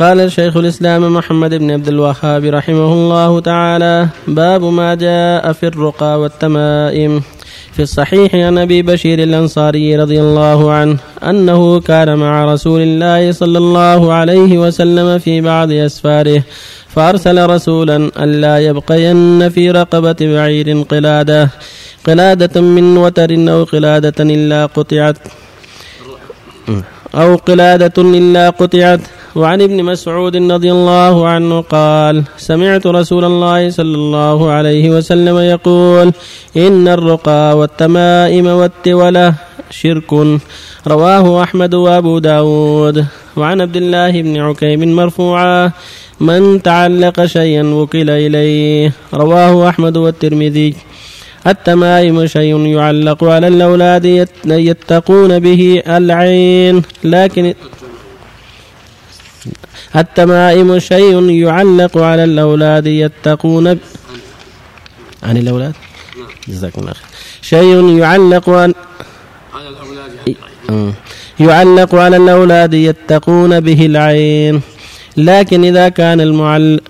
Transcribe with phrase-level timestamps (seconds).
[0.00, 6.20] قال شيخ الإسلام محمد بن عبد الوهاب رحمه الله تعالى باب ما جاء في الرقى
[6.20, 7.22] والتمائم.
[7.72, 13.58] في الصحيح عن أبي بشير الأنصاري رضي الله عنه أنه كان مع رسول الله صلى
[13.58, 16.42] الله عليه وسلم في بعض أسفاره
[16.88, 21.50] فأرسل رسولا ألا يبقين في رقبة بعير قلادة
[22.06, 25.16] قلادة من وتر أو قلادة إلا قطعت.
[27.14, 29.00] أو قلادة إلا قطعت.
[29.36, 36.12] وعن ابن مسعود رضي الله عنه قال سمعت رسول الله صلى الله عليه وسلم يقول
[36.56, 39.34] إن الرقى والتمائم والتولة
[39.70, 40.12] شرك.
[40.86, 43.06] رواه أحمد وأبو داود.
[43.36, 45.70] وعن عبد الله بن عكيم مرفوعا
[46.20, 48.92] من تعلق شيئا وكل إليه.
[49.14, 50.89] رواه أحمد والترمذي.
[51.46, 56.82] التمائم شيء يعلق على الأولاد يتقون به العين.
[57.04, 57.54] لكن
[59.96, 63.78] التمائم شيء يعلق على الأولاد يتقون ب...
[65.22, 65.72] عن الأولاد؟
[66.48, 67.06] جزاكم الله خير.
[67.42, 68.74] شيء يعلق عن
[69.54, 70.36] على الأولاد
[71.40, 74.60] يعلق على الأولاد يتقون به العين.
[75.16, 76.80] لكن إذا كان المعل...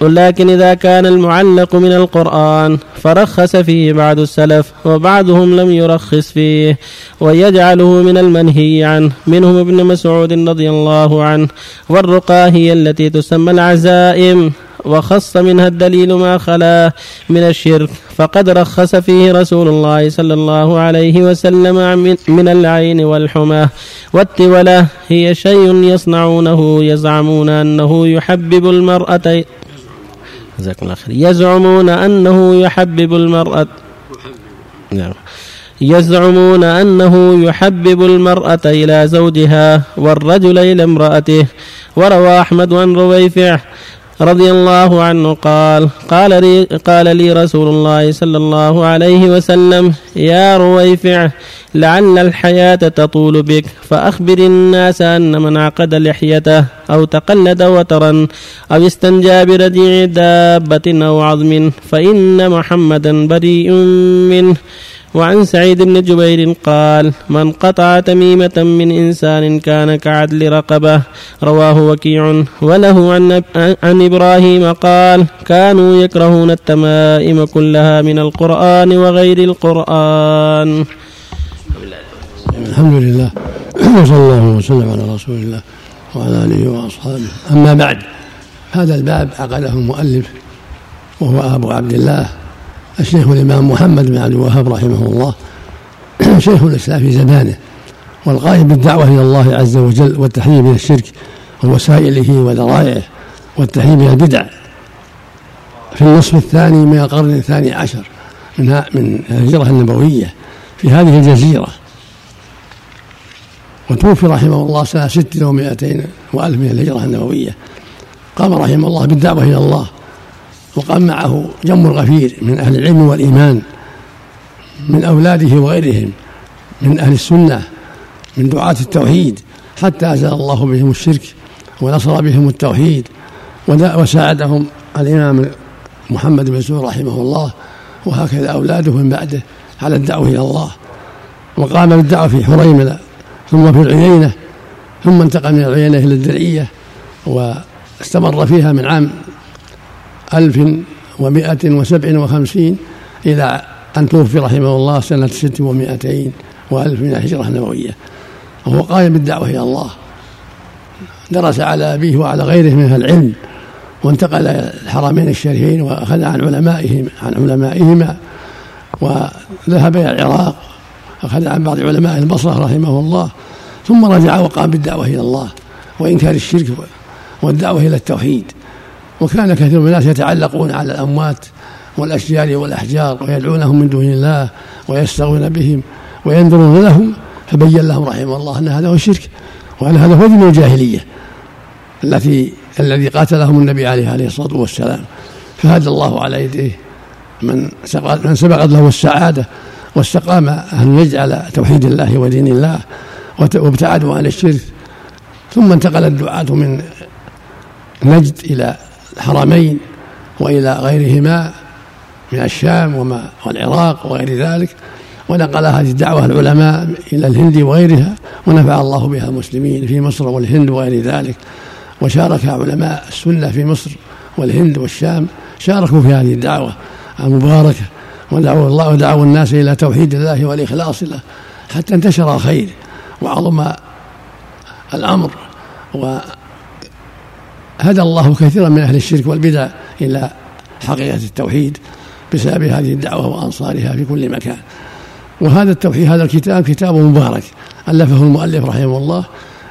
[0.00, 6.78] لكن إذا كان المعلق من القرآن فرخص فيه بعض السلف وبعضهم لم يرخص فيه
[7.20, 11.48] ويجعله من المنهي عنه منهم ابن مسعود رضي الله عنه
[11.88, 14.52] والرقى هي التي تسمى العزائم.
[14.86, 16.92] وخص منها الدليل ما خلا
[17.28, 23.68] من الشرك فقد رخص فيه رسول الله صلى الله عليه وسلم من العين والحمى
[24.12, 29.44] والتولة هي شيء يصنعونه يزعمون أنه يحبب المرأة
[30.58, 31.14] جزاكم الله خير.
[31.30, 33.66] يزعمون أنه يحبب المرأة
[34.92, 35.12] نعم.
[35.80, 41.46] يزعمون أنه يحبب المرأة إلى زوجها والرجل إلى امرأته.
[41.96, 43.60] وروى أحمد عن رويفع
[44.20, 50.56] رضي الله عنه قال قال لي, قال لي رسول الله صلى الله عليه وسلم يا
[50.56, 51.30] رويفع
[51.74, 56.64] لعل الحياة تطول بك فأخبر الناس أن من عقد لحيته.
[56.90, 58.26] أو تقلد وترا
[58.72, 63.70] أو استنجى برديع دابة أو عظم فإن محمدا بريء
[64.30, 64.56] منه.
[65.16, 71.02] وعن سعيد بن جبير قال من قطع تميمة من إنسان كان كعدل رقبة
[71.42, 72.44] رواه وكيع.
[72.62, 73.42] وله عن,
[73.82, 80.84] عن إبراهيم قال كانوا يكرهون التمائم كلها من القرآن وغير القرآن.
[82.68, 83.30] الحمد لله.
[84.00, 85.60] وصلى الله وسلم على رسول الله.
[86.16, 87.28] وعلى آله وأصحابه.
[87.50, 87.98] أما بعد
[88.72, 90.26] هذا الباب عقده المؤلف
[91.20, 92.28] وهو أبو عبد الله
[93.00, 95.34] الشيخ الإمام محمد بن عبد الوهاب رحمه الله
[96.38, 97.56] شيخ الإسلام في زمانه
[98.26, 101.04] والغاية بالدعوة إلى الله عز وجل والتحذير من الشرك
[101.64, 103.02] ووسائله وذرائعه
[103.56, 104.44] والتحذير من البدع.
[105.94, 108.08] في النصف الثاني من القرن الثاني عشر
[108.58, 110.34] من من الهجرة النبوية
[110.78, 111.68] في هذه الجزيرة
[113.90, 117.54] وتوفي رحمه الله سنة ست ومائتين وألف من الهجرة النبوية.
[118.36, 119.86] قام رحمه الله بالدعوة إلى الله
[120.76, 123.62] وقام معه جم غفير من أهل العلم والإيمان
[124.88, 126.10] من أولاده وغيرهم
[126.82, 127.62] من أهل السنة
[128.36, 129.40] من دعاة التوحيد
[129.82, 131.34] حتى أزال الله بهم الشرك
[131.80, 133.08] ونصر بهم التوحيد
[133.68, 134.66] وساعدهم
[134.98, 135.50] الإمام
[136.10, 137.52] محمد بن سعود رحمه الله
[138.06, 139.42] وهكذا أولاده من بعده
[139.82, 140.70] على الدعوة إلى الله.
[141.56, 142.98] وقام بالدعوة في حريملة
[143.50, 144.32] ثم في العيينة
[145.04, 146.66] ثم انتقل من العيينة إلى الدرعية
[147.26, 149.10] واستمر فيها من عام
[150.34, 150.60] ألف
[151.18, 152.76] ومائة وسبع وخمسين
[153.26, 153.62] إلى
[153.96, 156.32] أن توفي رحمه الله سنة ست ومائتين
[156.70, 157.90] وألف من الهجرة النبوية.
[158.66, 159.90] وهو قائم بالدعوة إلى الله.
[161.30, 163.32] درس على أبيه وعلى غيره من العلم
[164.04, 168.16] وانتقل الحرمين الشريفين وأخذ عن علمائهم عن علمائهما
[169.00, 170.56] وذهب إلى العراق
[171.22, 173.30] أخذ عن بعض علماء البصرة رحمه الله
[173.88, 175.48] ثم رجع وقام بالدعوة إلى الله
[176.00, 176.66] وإنكار الشرك
[177.42, 178.52] والدعوة إلى التوحيد.
[179.20, 181.46] وكان كثير من الناس يتعلقون على الأموات
[181.98, 184.50] والأشجار والأحجار ويدعونهم من دون الله
[184.88, 185.82] ويستغون بهم
[186.24, 187.14] وينظرون لهم.
[187.50, 189.30] فبين لهم رحمه الله أن هذا هو الشرك
[189.80, 191.04] وأن هذا هو دين الجاهلية
[192.04, 195.04] التي الذي قاتلهم النبي عليه الصلاة والسلام.
[195.56, 196.70] فهدى الله على يديه
[197.42, 197.62] من
[198.24, 199.48] من سبقت له السعادة
[199.96, 202.78] واستقام أن يجعل توحيد الله ودين الله
[203.38, 204.60] وابتعدوا عن الشرك.
[205.54, 206.82] ثم انتقل الدعاة من
[208.04, 208.76] نجد إلى
[209.16, 209.78] الحرمين
[210.40, 211.52] وإلى غيرهما
[212.32, 214.76] من الشام وما والعراق وغير ذلك
[215.28, 218.14] ونقل هذه الدعوة العلماء إلى الهند وغيرها
[218.46, 221.36] ونفع الله بها المسلمين في مصر والهند وغير ذلك
[222.00, 223.90] وشارك علماء السنة في مصر
[224.38, 225.26] والهند والشام
[225.58, 226.72] شاركوا في هذه الدعوة
[227.20, 227.84] المباركة
[228.32, 231.20] ودعوا الله ودعوا الناس إلى توحيد الله والإخلاص له
[231.74, 232.68] حتى انتشر الخير.
[233.22, 233.64] وعظم
[234.94, 235.30] الأمر
[235.94, 236.22] وهدى
[238.02, 239.68] الله كثيرا من أهل الشرك والبدع
[240.00, 240.30] إلى
[240.86, 241.78] حقيقة التوحيد
[242.34, 244.56] بسبب هذه الدعوة وأنصارها في كل مكان.
[245.40, 247.44] وهذا التوحيد هذا الكتاب كتاب مبارك
[247.88, 249.24] ألفه المؤلف رحمه الله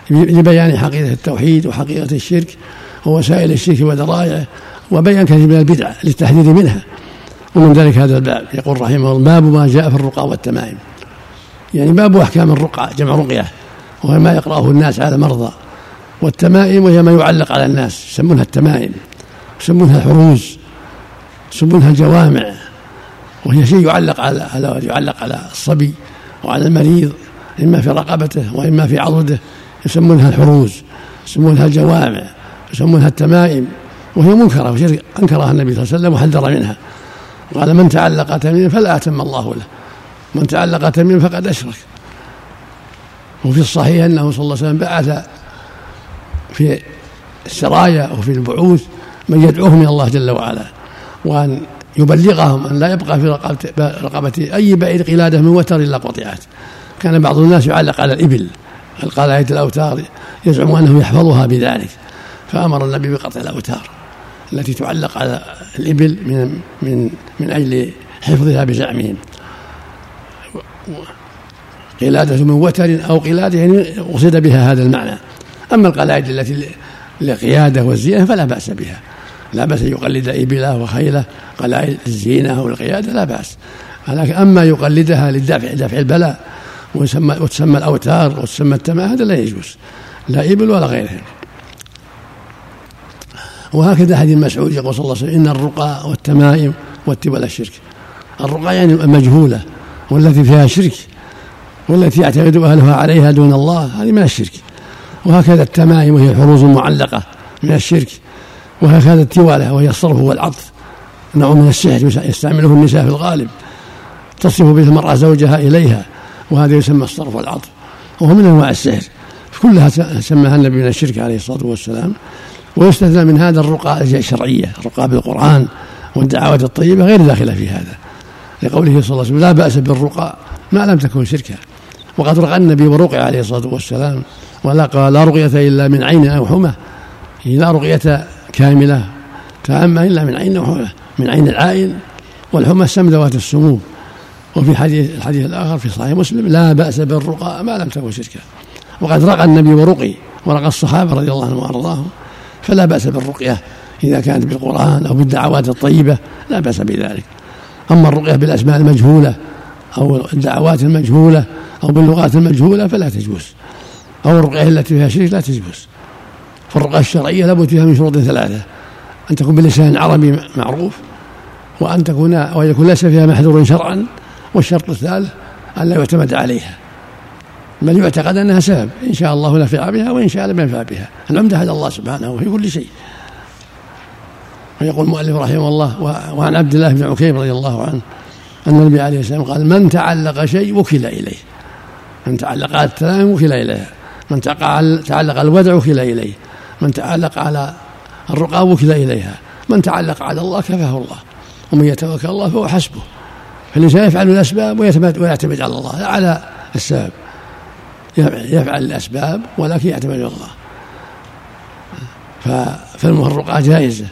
[0.10, 2.58] لبيان حقيقة التوحيد وحقيقة الشرك
[3.06, 4.46] ووسائل الشرك وذرائعه
[4.92, 6.82] وبيان كثير من البدع للتحذير منها.
[7.56, 8.48] ومن ذلك هذا الباب.
[8.54, 10.78] يقول رحمه الله باب ما جاء في الرقى والتمائم.
[11.74, 13.46] يعني باب أحكام الرقى جمع رقية
[14.04, 15.52] وهي ما يقرأه الناس على المرضى
[16.22, 18.92] والتمائم وهي ما يعلق على الناس يسمونها التمائم
[19.62, 20.58] يسمونها الحروز
[21.54, 22.54] يسمونها الجوامع.
[23.46, 25.94] وهي شيء يعلق على يعلق على الصبي
[26.44, 27.14] وعلى المريض
[27.64, 29.40] إما في رقبته وإما في عضده
[29.86, 30.74] يسمونها الحروز
[31.28, 32.24] يسمونها الجوامع
[32.74, 33.68] يسمونها التمائم.
[34.16, 36.76] وهي منكرة وشرك أنكرها النبي صلى الله عليه وسلم وحذر منها.
[37.56, 39.66] قال من تعلق تميما فلا أتم الله له.
[40.36, 41.76] من تعلق تميما فقد أشرك.
[43.46, 45.26] وفي الصحيح أنه صلى الله عليه وسلم بعث
[46.54, 46.80] في
[47.46, 48.84] السرايا وفي البعوث
[49.30, 50.66] من يدعوهم إلى الله جل وعلا
[51.26, 51.62] وأن
[51.98, 53.28] يبلغهم أن لا يبقى في
[53.80, 56.40] رقبة أي بعير قلادة من وتر إلا قطعت.
[57.00, 58.48] كان بعض الناس يعلق على الإبل
[59.04, 60.02] القلائد الأوتار؟
[60.46, 61.90] يزعم أنه يحفظها بذلك.
[62.52, 63.90] فأمر النبي بقطع الأوتار
[64.54, 65.42] التي تعلق على
[65.80, 67.10] الإبل من من
[67.40, 67.92] من أجل
[68.22, 69.16] حفظها بزعمهم.
[72.02, 75.18] قلادة من وتر أو قلادة يعني قصد بها هذا المعنى.
[75.74, 76.70] أما القلائد التي
[77.22, 79.00] للقيادة والزينة فلا بأس بها.
[79.54, 81.24] لا بأس أن يقلد إبلة وخيلة
[81.58, 83.58] قلائد الزينة أو القيادة لا بأس.
[84.08, 86.40] ولكن أما يقلدها للدفع دفع البلاء
[86.96, 89.78] وتسمى, وتسمى الأوتار وتسمى التماء هذا لا يجوز.
[90.30, 91.22] لا إبل ولا غيرها.
[93.74, 96.74] وهكذا حديث مسعود يقول صلى الله عليه وسلم إن الرقى والتمائم
[97.06, 97.72] والتبل الشرك.
[98.42, 99.62] الرقى يعني المجهولة
[100.12, 100.94] والتي فيها شرك
[101.90, 104.52] والتي يعتمد أهلها عليها دون الله هذه من الشرك.
[105.26, 107.24] وهكذا التمائم وهي الحروز المعلقة
[107.64, 108.08] من الشرك.
[108.82, 110.72] وهكذا التوالة وهي الصرف والعطف.
[111.36, 113.48] نوع من السحر يستعمله النساء في الغالب.
[114.40, 116.06] تصف به المرأة زوجها إليها
[116.52, 117.70] وهذا يسمى الصرف والعطف.
[118.22, 119.04] وهو من أنواع السحر.
[119.62, 122.14] كلها سماها النبي من الشرك عليه الصلاة والسلام.
[122.76, 125.68] ويستثنى من هذا الرقى الشرعية الرقى بالقرآن
[126.16, 128.05] والدعوات الطيبة غير داخلة في هذا.
[128.64, 130.36] لقوله صلى الله عليه وسلم لا بأس بالرقى
[130.72, 131.56] ما لم تكن شركا.
[132.18, 134.22] وقد رقى النبي ورقي عليه الصلاة والسلام
[134.64, 136.74] ولا قال لا رقية إلا من عين أو حمى.
[137.46, 139.06] لا رقية كاملة
[139.64, 140.88] تامة إلا من عين أو حمى
[141.20, 141.98] من عين العائن.
[142.54, 143.82] والحمى السم ذوات السموم.
[144.56, 148.40] وفي حديث الحديث الآخر في صحيح مسلم لا بأس بالرقى ما لم تكن شركا.
[149.02, 150.14] وقد رقى النبي ورقي
[150.46, 152.08] ورقى الصحابة رضي الله عنهم وأرضاهم
[152.62, 153.58] فلا بأس بالرقية
[154.04, 156.18] إذا كانت بالقرآن أو بالدعوات الطيبة
[156.50, 157.24] لا بأس بذلك.
[157.92, 159.36] أما الرقية بالأسماء المجهولة
[159.98, 161.46] أو الدعوات المجهولة
[161.84, 163.46] أو باللغات المجهولة فلا تجوز.
[164.26, 165.88] أو الرقية التي فيها شرك لا تجوز.
[166.70, 168.62] فالرقية الشرعية لابد فيها من شروط ثلاثة.
[169.32, 170.98] أن تكون بلسان عربي معروف
[171.80, 174.06] وأن تكون وأن يكون ليس فيها محذور شرعا
[174.54, 175.30] والشرط الثالث
[175.78, 176.78] أن لا يعتمد عليها.
[177.82, 181.10] بل يعتقد أنها سبب إن شاء الله نفع بها وإن شاء لم ينفع بها.
[181.32, 182.88] العمدة هذا الله سبحانه في كل شيء.
[184.82, 186.02] ويقول المؤلف رحمه الله
[186.34, 188.02] وعن عبد الله بن عكيم رضي الله عنه
[188.68, 191.38] أن النبي عليه السلام قال من تعلق شيء وكل إليه.
[192.28, 193.88] من تعلق على التمام وكل إليها
[194.30, 196.34] من تعلق الودع وكل إليه.
[196.82, 197.74] من تعلق على
[198.30, 199.36] الرقى وكل إليها.
[199.70, 201.18] من تعلق على الله كفاه الله.
[201.72, 203.02] ومن يتوكل الله فهو حسبه.
[203.74, 206.00] فالإنسان يفعل الأسباب ويعتمد على الله.
[206.00, 206.42] لا على
[206.76, 207.12] السبب.
[208.18, 210.50] يفعل الأسباب ولكن يعتمد على الله.
[212.98, 214.06] فالمفرقات جائزة.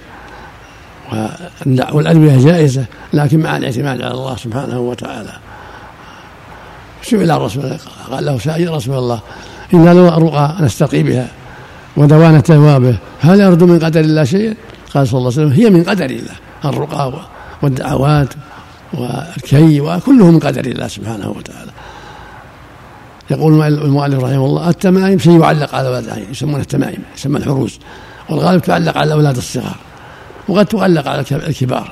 [1.92, 5.34] والأدوية جائزة لكن مع الاعتماد على الله سبحانه وتعالى.
[7.04, 7.78] سئل الرسول
[8.12, 9.20] قال له سائل رسول الله
[9.74, 11.28] إنا لو الرقى نستقي بها
[11.98, 12.42] ودوان
[12.80, 14.56] به هل يرد من قدر الله شيئا؟
[14.94, 17.14] قال صلى الله عليه وسلم هي من قدر الله الرقى
[17.62, 18.34] والدعوات
[18.94, 21.72] والكي وكله من قدر الله سبحانه وتعالى.
[23.32, 27.80] يقول المؤلف رحمه الله التمائم شيء يعلق على ولد يسمونه التمائم يسمى الحروز
[28.30, 29.76] والغالب تعلق على الأولاد الصغار.
[30.48, 31.92] وقد تعلق على الكبار.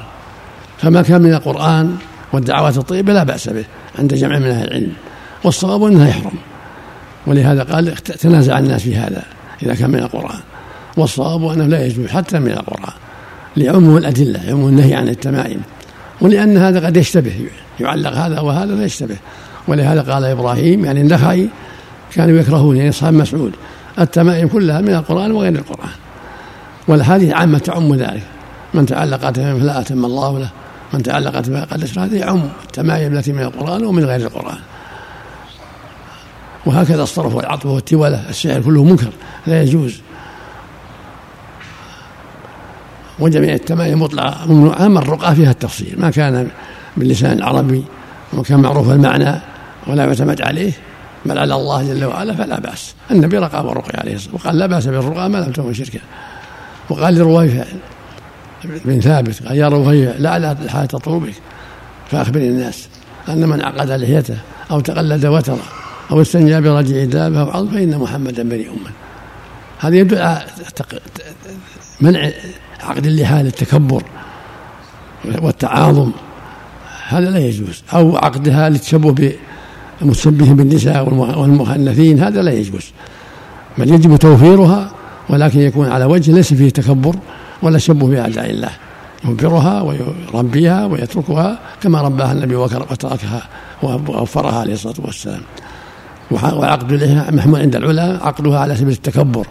[0.78, 1.96] فما كان من القرآن
[2.34, 3.66] والدعوات الطيبة لا بأس به
[4.00, 4.94] عند جمع من أهل العلم
[5.44, 6.34] والصواب انها يحرم.
[7.28, 9.24] ولهذا قال تنازع الناس في هذا
[9.64, 10.40] إذا كان من القرآن.
[10.98, 12.94] والصواب أنه لا يجوز حتى من القرآن
[13.58, 15.62] لعموم الأدلة عموم النهي عن التمائم.
[16.22, 17.48] ولأن هذا قد يشتبه
[17.80, 19.16] يعلق هذا وهذا لا يشتبه.
[19.68, 21.50] ولهذا قال إبراهيم يعني النخعي
[22.14, 23.52] كانوا يكرهون يعني اصحاب مسعود
[24.00, 25.90] التمائم كلها من القرآن وغير القرآن.
[26.88, 28.24] والحديث عامة تعم ذلك.
[28.74, 30.50] من تعلق أتم فلا أتم الله له.
[30.94, 34.58] من تعلق بما قدس هذه يعم التمايم التي من القرآن ومن غير القرآن.
[36.66, 39.10] وهكذا الصرف والعطف والتولة السحر كله منكر
[39.48, 40.02] لا يجوز.
[43.20, 45.96] وجميع التمايم مطلقة ممنوعة أما الرقى فيها التفصيل.
[45.98, 46.48] ما كان
[46.98, 47.84] باللسان العربي
[48.34, 49.36] وما كان معروف المعنى
[49.88, 50.72] ولا يعتمد عليه
[51.26, 52.96] بل على الله جل وعلا فلا بأس.
[53.12, 56.00] النبي رقى والرقي عليه الصلاة وقال لا بأس بالرقى ما لم تكن شركا.
[56.90, 57.64] وقال لرويفع
[58.86, 61.34] بن ثابت قال يا رويفع لعل الحياة تطول بك
[62.12, 62.88] فأخبر الناس
[63.30, 64.38] أن من عقد لحيته
[64.72, 65.60] أو تقلد وتره
[66.12, 68.92] أو استنجى برجع دابة أو عظم فإن محمدا بريء منه
[69.80, 70.46] هذا يدل على
[72.02, 72.30] منع
[72.84, 74.04] عقد اللحى للتكبر
[75.42, 76.12] والتعاظم.
[77.08, 77.84] هذا لا يجوز.
[77.94, 79.36] أو عقدها للتشبه
[80.02, 82.92] بمتشبه بالنساء والمخنثين هذا لا يجوز.
[83.78, 84.92] بل يجب توفيرها
[85.30, 87.16] ولكن يكون على وجه ليس فيه تكبر
[87.62, 88.70] ولا تشبه بأعداء الله.
[89.26, 93.44] يوفرها ويربيها ويتركها كما رباها النبي وتركها
[93.84, 95.42] ووفرها عليه الصلاة والسلام.
[96.32, 99.48] وعقد اللحى محمول عند العلماء عقدها على سبيل التكبر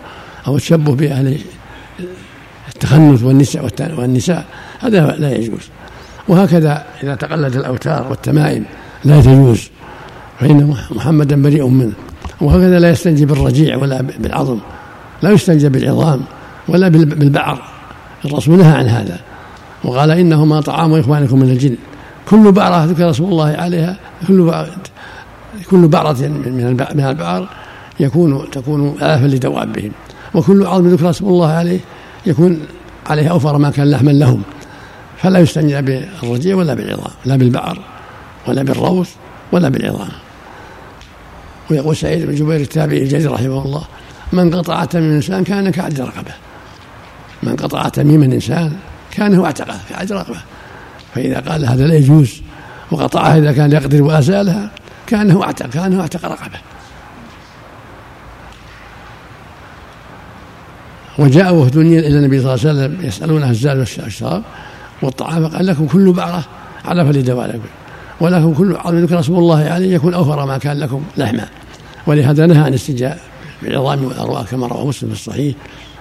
[0.46, 1.38] أو التشبه بأهل
[2.68, 4.44] التخنث والنساء والنساء.
[4.80, 5.68] هذا لا يجوز.
[6.28, 8.64] وهكذا إذا تقلد الأوتار والتمائم
[9.04, 9.70] لا تجوز
[10.40, 11.92] فإن محمدا بريء منه.
[12.40, 14.58] وهكذا لا يستنجي بالرجيع ولا بالعظم
[15.22, 16.20] لا يستنجى بالعظام
[16.68, 17.62] ولا بالبعر.
[18.24, 19.20] الرسول نهى عن هذا.
[19.84, 21.76] وقال إنهما طعام إخوانكم من الجن.
[22.28, 23.96] كل بعرة ذكر رسول الله عليها
[24.28, 24.54] كل
[25.70, 27.48] كل بعرة من من البعر
[28.00, 29.92] يكون تكون آفة لدوابهم
[30.34, 31.80] وكل عظم ذكر رسول الله عليه
[32.26, 32.60] يكون
[33.06, 34.42] عليه أوفر ما كان لحما لهم.
[35.18, 37.78] فلا يستنجى بالرجيع ولا بالعظام لا بالبعر
[38.48, 39.10] ولا بالروث
[39.52, 40.08] ولا بالعظام.
[41.70, 43.82] ويقول سعيد بن جبير التابعي الجليل رحمه الله
[44.32, 46.32] من قطع تميم الإنسان كان كعد رقبة.
[47.42, 48.72] من قطع تميم الإنسان
[49.10, 50.40] كان هو اعتقه كعد رقبة
[51.14, 52.42] فإذا قال هذا لا يجوز
[52.90, 54.70] وقطعها إذا كان يقدر وأزالها
[55.06, 56.58] كانه اعتق كانه اعتق رقبه
[61.18, 64.42] وجاء وفد إلى النبي صلى الله عليه وسلم يسالونه الزاد والشراب
[65.02, 66.44] والطعام فقال لكم كل بعرة
[66.84, 67.68] على فلدوالكم
[68.20, 71.48] ولكم كل عظم ذكر رسول الله عليه يكون أوفر ما كان لكم لحما.
[72.06, 73.20] ولهذا نهى عن الاستجاء
[73.62, 75.54] بالعظام والأرواح كما رواه مسلم في الصحيح.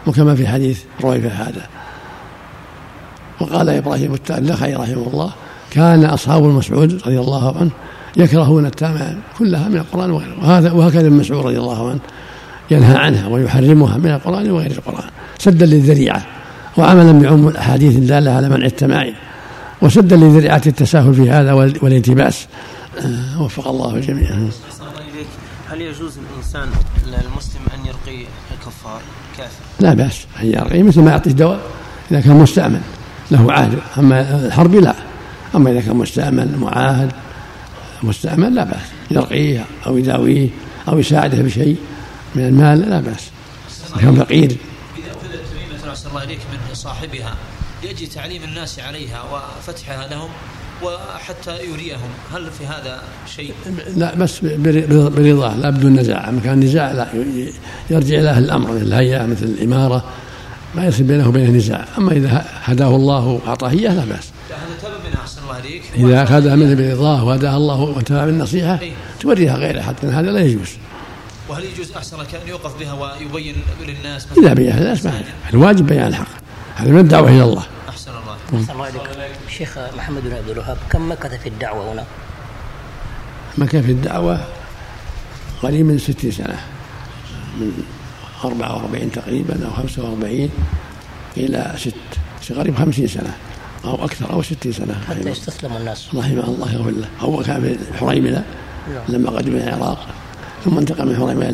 [0.07, 1.67] وكما في حديث رويفه هذا.
[3.39, 5.31] وقال إبراهيم النخعي رحمه الله
[5.71, 7.71] كان أصحاب المسعود رضي الله عنه
[8.17, 10.39] يكرهون التامة كلها من القرآن وغيره.
[10.41, 11.99] وهذا وهكذا ابن مسعود رضي الله عنه
[12.71, 16.25] ينهى عنها ويحرمها من القرآن وغير القرآن سدا للذريعة.
[16.77, 19.13] وعملا بعموم الأحاديث الدالة على منع التمائم
[19.81, 22.47] وسدا لذريعة التساهل في هذا والالتباس.
[22.99, 24.29] آه، وفق الله الجميع
[25.71, 26.69] هل يجوز الإنسان
[27.05, 29.01] للمسلم أن يرقي الكفار
[29.37, 31.59] كافر؟ لا بأس أن يرقي مثل ما يعطيه دواء
[32.11, 32.81] إذا كان مستأمن
[33.31, 33.79] له عهد.
[33.97, 34.95] أما الحرب لا
[35.55, 37.11] أما إذا كان مستأمن معاهد
[38.03, 38.81] مستأمن لا بأس.
[39.11, 40.49] يرقيه أو يداويه
[40.87, 41.77] أو يساعده بشيء
[42.35, 43.29] من المال لا بأس.
[44.01, 44.57] كان فقير.
[44.97, 47.35] إذا أخذت أحسن الله إليك من صاحبها
[47.83, 50.29] لأجل تعليم الناس عليها وفتحها لهم
[50.83, 52.09] وحتى يريهم.
[52.33, 53.01] هل في هذا
[53.35, 53.53] شيء؟
[53.95, 54.39] لا بس
[54.85, 57.07] برضاه لا بدون نزاع أما كان نزاع لا
[57.89, 60.03] يرجع إلى أهل الأمر مثل الهيئة مثل الإمارة.
[60.75, 64.31] ما يصير بينه وبين نزاع أما إذا هداه الله وأعطاه إياه لا بأس.
[65.59, 65.81] عليك.
[65.95, 68.79] إذا أخذها منه برضاه وهداها الله وانتهى بالنصيحة
[69.19, 70.69] توريها غيره حتى هذا لا يجوز.
[71.49, 73.55] وهل يجوز أحسن كأن يوقف بها ويبين
[73.87, 75.21] للناس؟ إذا بين الناس ما
[75.53, 76.27] الواجب بيان الحق.
[76.75, 77.63] هذا من الدعوة إلى الله.
[78.53, 78.89] الله
[79.47, 82.05] الشيخ محمد بن عبد الوهاب كم مكث في الدعوة هنا؟
[83.57, 84.39] مكث في الدعوة
[85.63, 86.59] قريب من ستين سنة
[87.59, 87.83] من
[88.43, 90.49] 44 تقريبا أو 45
[91.37, 93.35] إلى ست قريب 50 سنة
[93.85, 97.97] أو أكثر أو ستين سنة حتى يستسلم الناس رحمه الله يغفر له هو كان في
[97.97, 98.43] حريملة
[98.93, 99.03] نعم.
[99.09, 100.07] لما قدم إلى العراق
[100.65, 101.49] ثم انتقل من حريملة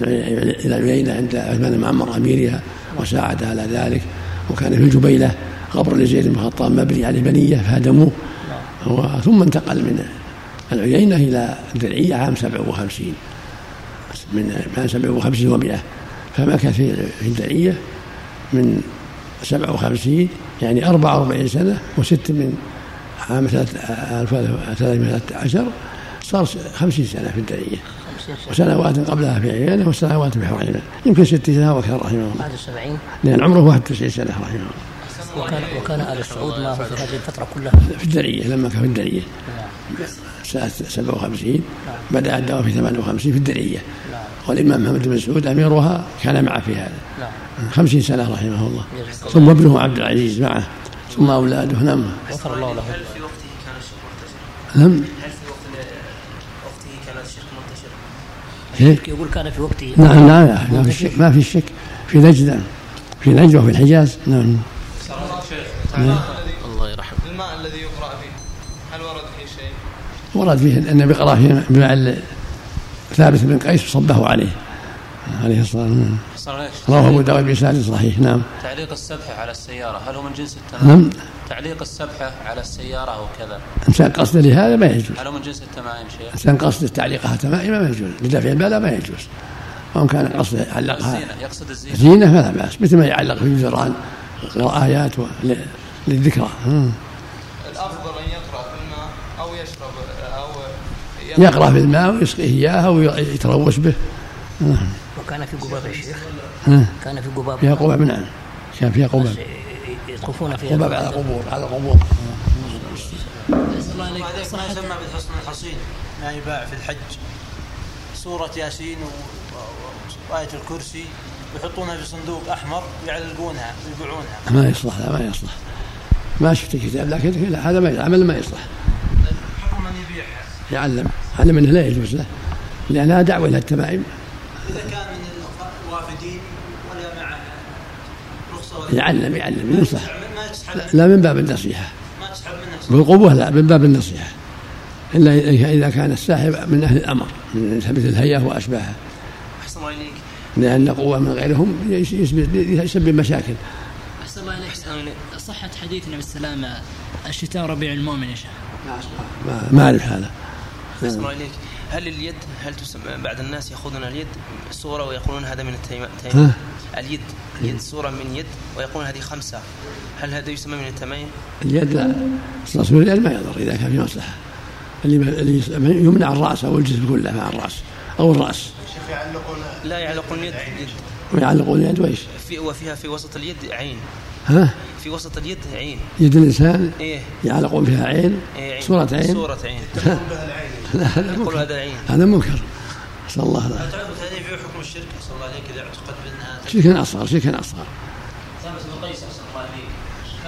[0.66, 2.62] إلى العيينة عند عثمان بن معمر أميرها
[2.98, 4.02] وساعد على ذلك
[4.50, 5.36] وكان في الجبيلة
[5.76, 8.12] قبر لزيد بن الخطاب مبني عليه بنية فهدموه.
[9.24, 10.06] ثم انتقل من
[10.72, 13.14] العيينة إلى الدرعية عام 57
[14.34, 15.76] من عام 57 و100
[16.38, 17.78] فمكث في الدرعية
[18.54, 18.82] من
[19.44, 20.28] 57
[20.62, 22.58] يعني 44 سنة وست من
[23.30, 25.66] عام 1313
[26.24, 27.80] صار 50 سنة في الدنيا
[28.50, 30.82] وسنوات قبلها في عيانه وسنوات في حريمة.
[31.06, 32.32] يمكن ست سنوات رحمه الله.
[32.40, 34.66] بعد السبعين لأن عمره 91 سنة رحمه الله.
[35.38, 37.72] وكان وكان ال سعود معه في هذه الفترة كلها.
[37.98, 39.22] في الدرية لما كان في الدرية.
[40.44, 41.62] سنة 57
[42.12, 43.78] بدأ الدعوة في 58 في الدرية.
[44.48, 47.00] والإمام محمد بن سعود أميرها كان معه في هذا.
[47.20, 47.70] نعم.
[47.72, 48.84] خمسين سنة رحمه الله.
[49.34, 50.68] ثم ابنه عبد العزيز معه.
[51.16, 52.06] ثم أولاده نعم.
[52.32, 52.82] غفر الله له.
[52.82, 54.92] هل في وقته كان الشرك منتشرا؟ نعم.
[54.94, 55.60] هل في وقت
[56.66, 57.96] وقته كان الشرك منتشرا؟
[58.78, 59.94] كيف؟ يقول كان في وقته.
[59.98, 61.64] نعم لا لا ما في شك ما في شك.
[62.08, 62.62] في نجد
[63.22, 64.18] في نجد وفي الحجاز.
[64.28, 64.58] نعم.
[65.98, 67.20] الله يرحمه.
[67.32, 68.32] الماء الذي يقرأ فيه
[68.96, 69.72] هل ورد فيه شيء؟
[70.36, 72.14] ورد فيه أن النبي قرأ فيه بمع
[73.14, 74.50] ثابت بن قيس وصبه عليه
[75.44, 75.84] عليه الصلاة
[76.32, 76.70] والسلام.
[76.90, 78.42] رواه أبو داود بإسناد صحيح نعم.
[78.64, 81.10] تعليق السبحة على السيارة هل هو من جنس التمائم؟ نعم.
[81.50, 85.20] تعليق السبحة على السيارة وكذا إنسان قصد لهذا ما يجوز.
[85.20, 88.10] هل هو من جنس التمائم شيخ؟ إنسان قصد تعليقها تمائما ما يجوز.
[88.22, 89.28] لدفع البلاء ما يجوز.
[89.96, 91.96] وإن كان قصد علقها الزينة يقصد الزينة.
[91.96, 93.94] زينة فلا بأس مثل ما يعلق في الجدران
[94.58, 95.12] آيات
[96.08, 96.50] للذكرى.
[96.66, 96.92] مم.
[97.72, 99.10] الأفضل أن يقرأ في الماء
[99.40, 99.92] أو يشرب
[100.38, 100.48] أو
[101.44, 103.94] يقرأ في الماء ويسقيه إياها ويتروش به.
[105.20, 106.18] وكان في قباب يا شيخ؟
[106.68, 106.86] ها.
[107.04, 107.60] كان في قباب.
[107.60, 108.26] فيها قباب نعم.
[108.80, 109.36] كان فيها قباب.
[110.08, 111.98] يطوفون فيها قباب على قبور على قبور.
[113.50, 115.76] الله عليك ما يسمى بالحصن الحصين؟
[116.22, 116.96] ما يباع في الحج.
[118.16, 118.98] سورة ياسين
[120.32, 121.06] وآية الكرسي
[121.56, 125.52] يحطونها في صندوق أحمر ويعلقونها ويبيعونها ما يصلح لا ما يصلح.
[126.42, 128.60] ما شفت كتاب لكن لا هذا ما عمل ما يصلح.
[129.62, 130.28] حكم من يبيعها
[130.72, 131.08] يعلم.
[131.40, 132.26] علم انه لا يجوز له
[132.90, 134.04] لانها دعوة إلى التمائم.
[134.70, 135.26] إذا كان من
[135.90, 136.40] الوافدين
[136.92, 137.38] ولا مع
[138.54, 140.02] رخصة ولا يعلم يعلم ينصح
[140.94, 141.92] لا من باب النصيحة.
[142.22, 144.28] ما تسحب منها بالقبوه لا من باب النصيحة.
[145.16, 145.34] إلا
[145.74, 148.94] اذا كان الساحب من أهل الأمر من مثل الهيئة وأشباهها.
[149.64, 150.14] أحسن الله إليك.
[150.58, 152.14] لأن قوة من غيرهم يس-
[152.54, 153.54] يسبب مشاكل.
[154.50, 155.14] الله عليك.
[155.38, 156.84] صحة حديث النبي صلى الله عليه وسلم
[157.28, 158.50] الشتاء ربيع المؤمن يا شيخ.
[159.48, 160.32] ما, ما أعرف هذا.
[161.04, 161.52] إليك.
[161.92, 164.28] هل اليد هل تسمى بعض الناس يأخذون اليد
[164.72, 166.54] صورة ويقولون هذا من التيم التيم-
[166.98, 167.20] اليد
[167.62, 168.46] اليد صورة من يد
[168.78, 169.60] ويقولون هذه خمسة.
[170.22, 171.28] هل هذا يسمى من التمايم؟
[171.66, 172.16] اليد لا.
[172.74, 174.34] تصوير اليد ما يضر إذا كان في مصلحة.
[175.06, 175.16] اللي
[175.76, 177.76] اللي يمنع الرأس أو الجسم كله مع الرأس
[178.20, 178.70] أو الرأس.
[179.84, 180.90] لا يعلقون اليد باليد
[181.34, 183.98] ويعلقون اليد ويش في وفيها في وسط اليد عين.
[184.46, 186.00] ها؟ في وسط اليد عين.
[186.20, 187.22] يد الإنسان؟ إيه.
[187.44, 188.82] يعلقون فيها عين؟ إيه عين.
[188.82, 189.82] صورة عين؟ صورة عين.
[190.94, 192.62] لا هذا يقول منكر هذا عين هذا منكر.
[193.28, 197.02] نسأل الله العافية تعرف هذه في حكم الشرك؟ صلى الله عليك إذا اعتقد بأنها شركا
[197.02, 197.86] أصغر شركا أصغر.
[198.64, 199.68] ثابت بن قيس الله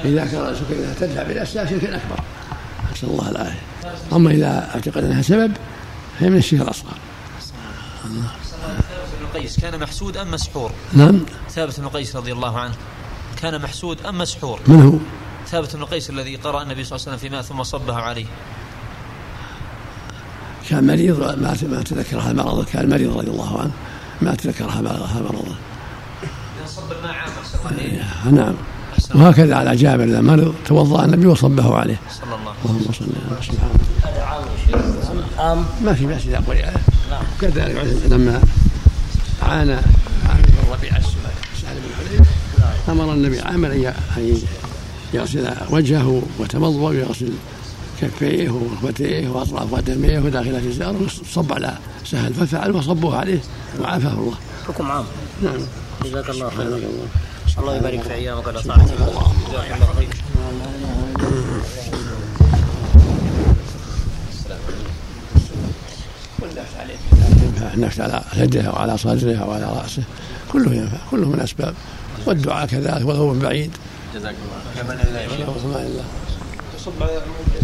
[0.04, 0.06] عليك.
[0.06, 2.24] إذا كان شركا إذا تدفع بالأشياء شركا أكبر.
[2.94, 3.60] نسأل الله العافية
[4.14, 5.52] أما إذا اعتقد أنها سبب
[6.20, 6.94] فهي من الشرك الأصغر.
[8.04, 11.20] ثابت بن قيس كان محسود أم مسحور؟ نعم.
[11.50, 12.74] ثابت بن قيس رضي الله عنه.
[13.42, 14.94] كان محسود أم مسحور؟ من هو؟
[15.48, 18.26] ثابت بن قيس الذي قرأ النبي صلى الله عليه وسلم في ماء ثم صبه عليه.
[20.70, 22.66] كان مريض ما ما تذكر هذا المرض.
[22.66, 23.72] كان مريض رضي الله عنه.
[24.22, 25.56] ما تذكر هذا المرض
[26.68, 27.30] صب الماء عام
[27.66, 28.54] عليك نعم.
[29.16, 32.00] وهكذا على جابر إذا مرض توضأ النبي وصبه عليه.
[32.12, 33.74] صلى الله اللهم صل على سبحانه
[34.04, 35.40] هذا عام يا شيخ.
[35.40, 35.66] عام.
[35.82, 36.66] ما في بأس إذا قرئ
[37.10, 37.24] نعم.
[37.42, 38.42] كذلك لما
[39.42, 39.78] عانى
[42.90, 44.38] أمر النبي عامر أن
[45.14, 47.30] يغسل وجهه وتمضمض ويغسل
[48.02, 53.40] كفيه وركبتيه وأطراف قدميه وداخل جزاره وصب على سهل ففعل وصبوه عليه
[53.82, 54.36] وعافاه الله.
[54.68, 55.06] حكم عام.
[55.44, 55.60] نعم.
[56.06, 56.66] جزاك الله خير.
[56.66, 57.08] سبحانك الله
[57.60, 60.08] الله يبارك في أيامك ولا طاعتك جزاك الله خير.
[67.74, 70.04] النفس على يده وعلى صدره وعلى رأسه.
[70.54, 70.98] كله ينفع.
[71.12, 71.74] كله من أسباب.
[72.26, 73.72] والدعاء كذلك ولو من بعيد.
[74.16, 74.36] جزاك
[75.66, 77.57] الله على الله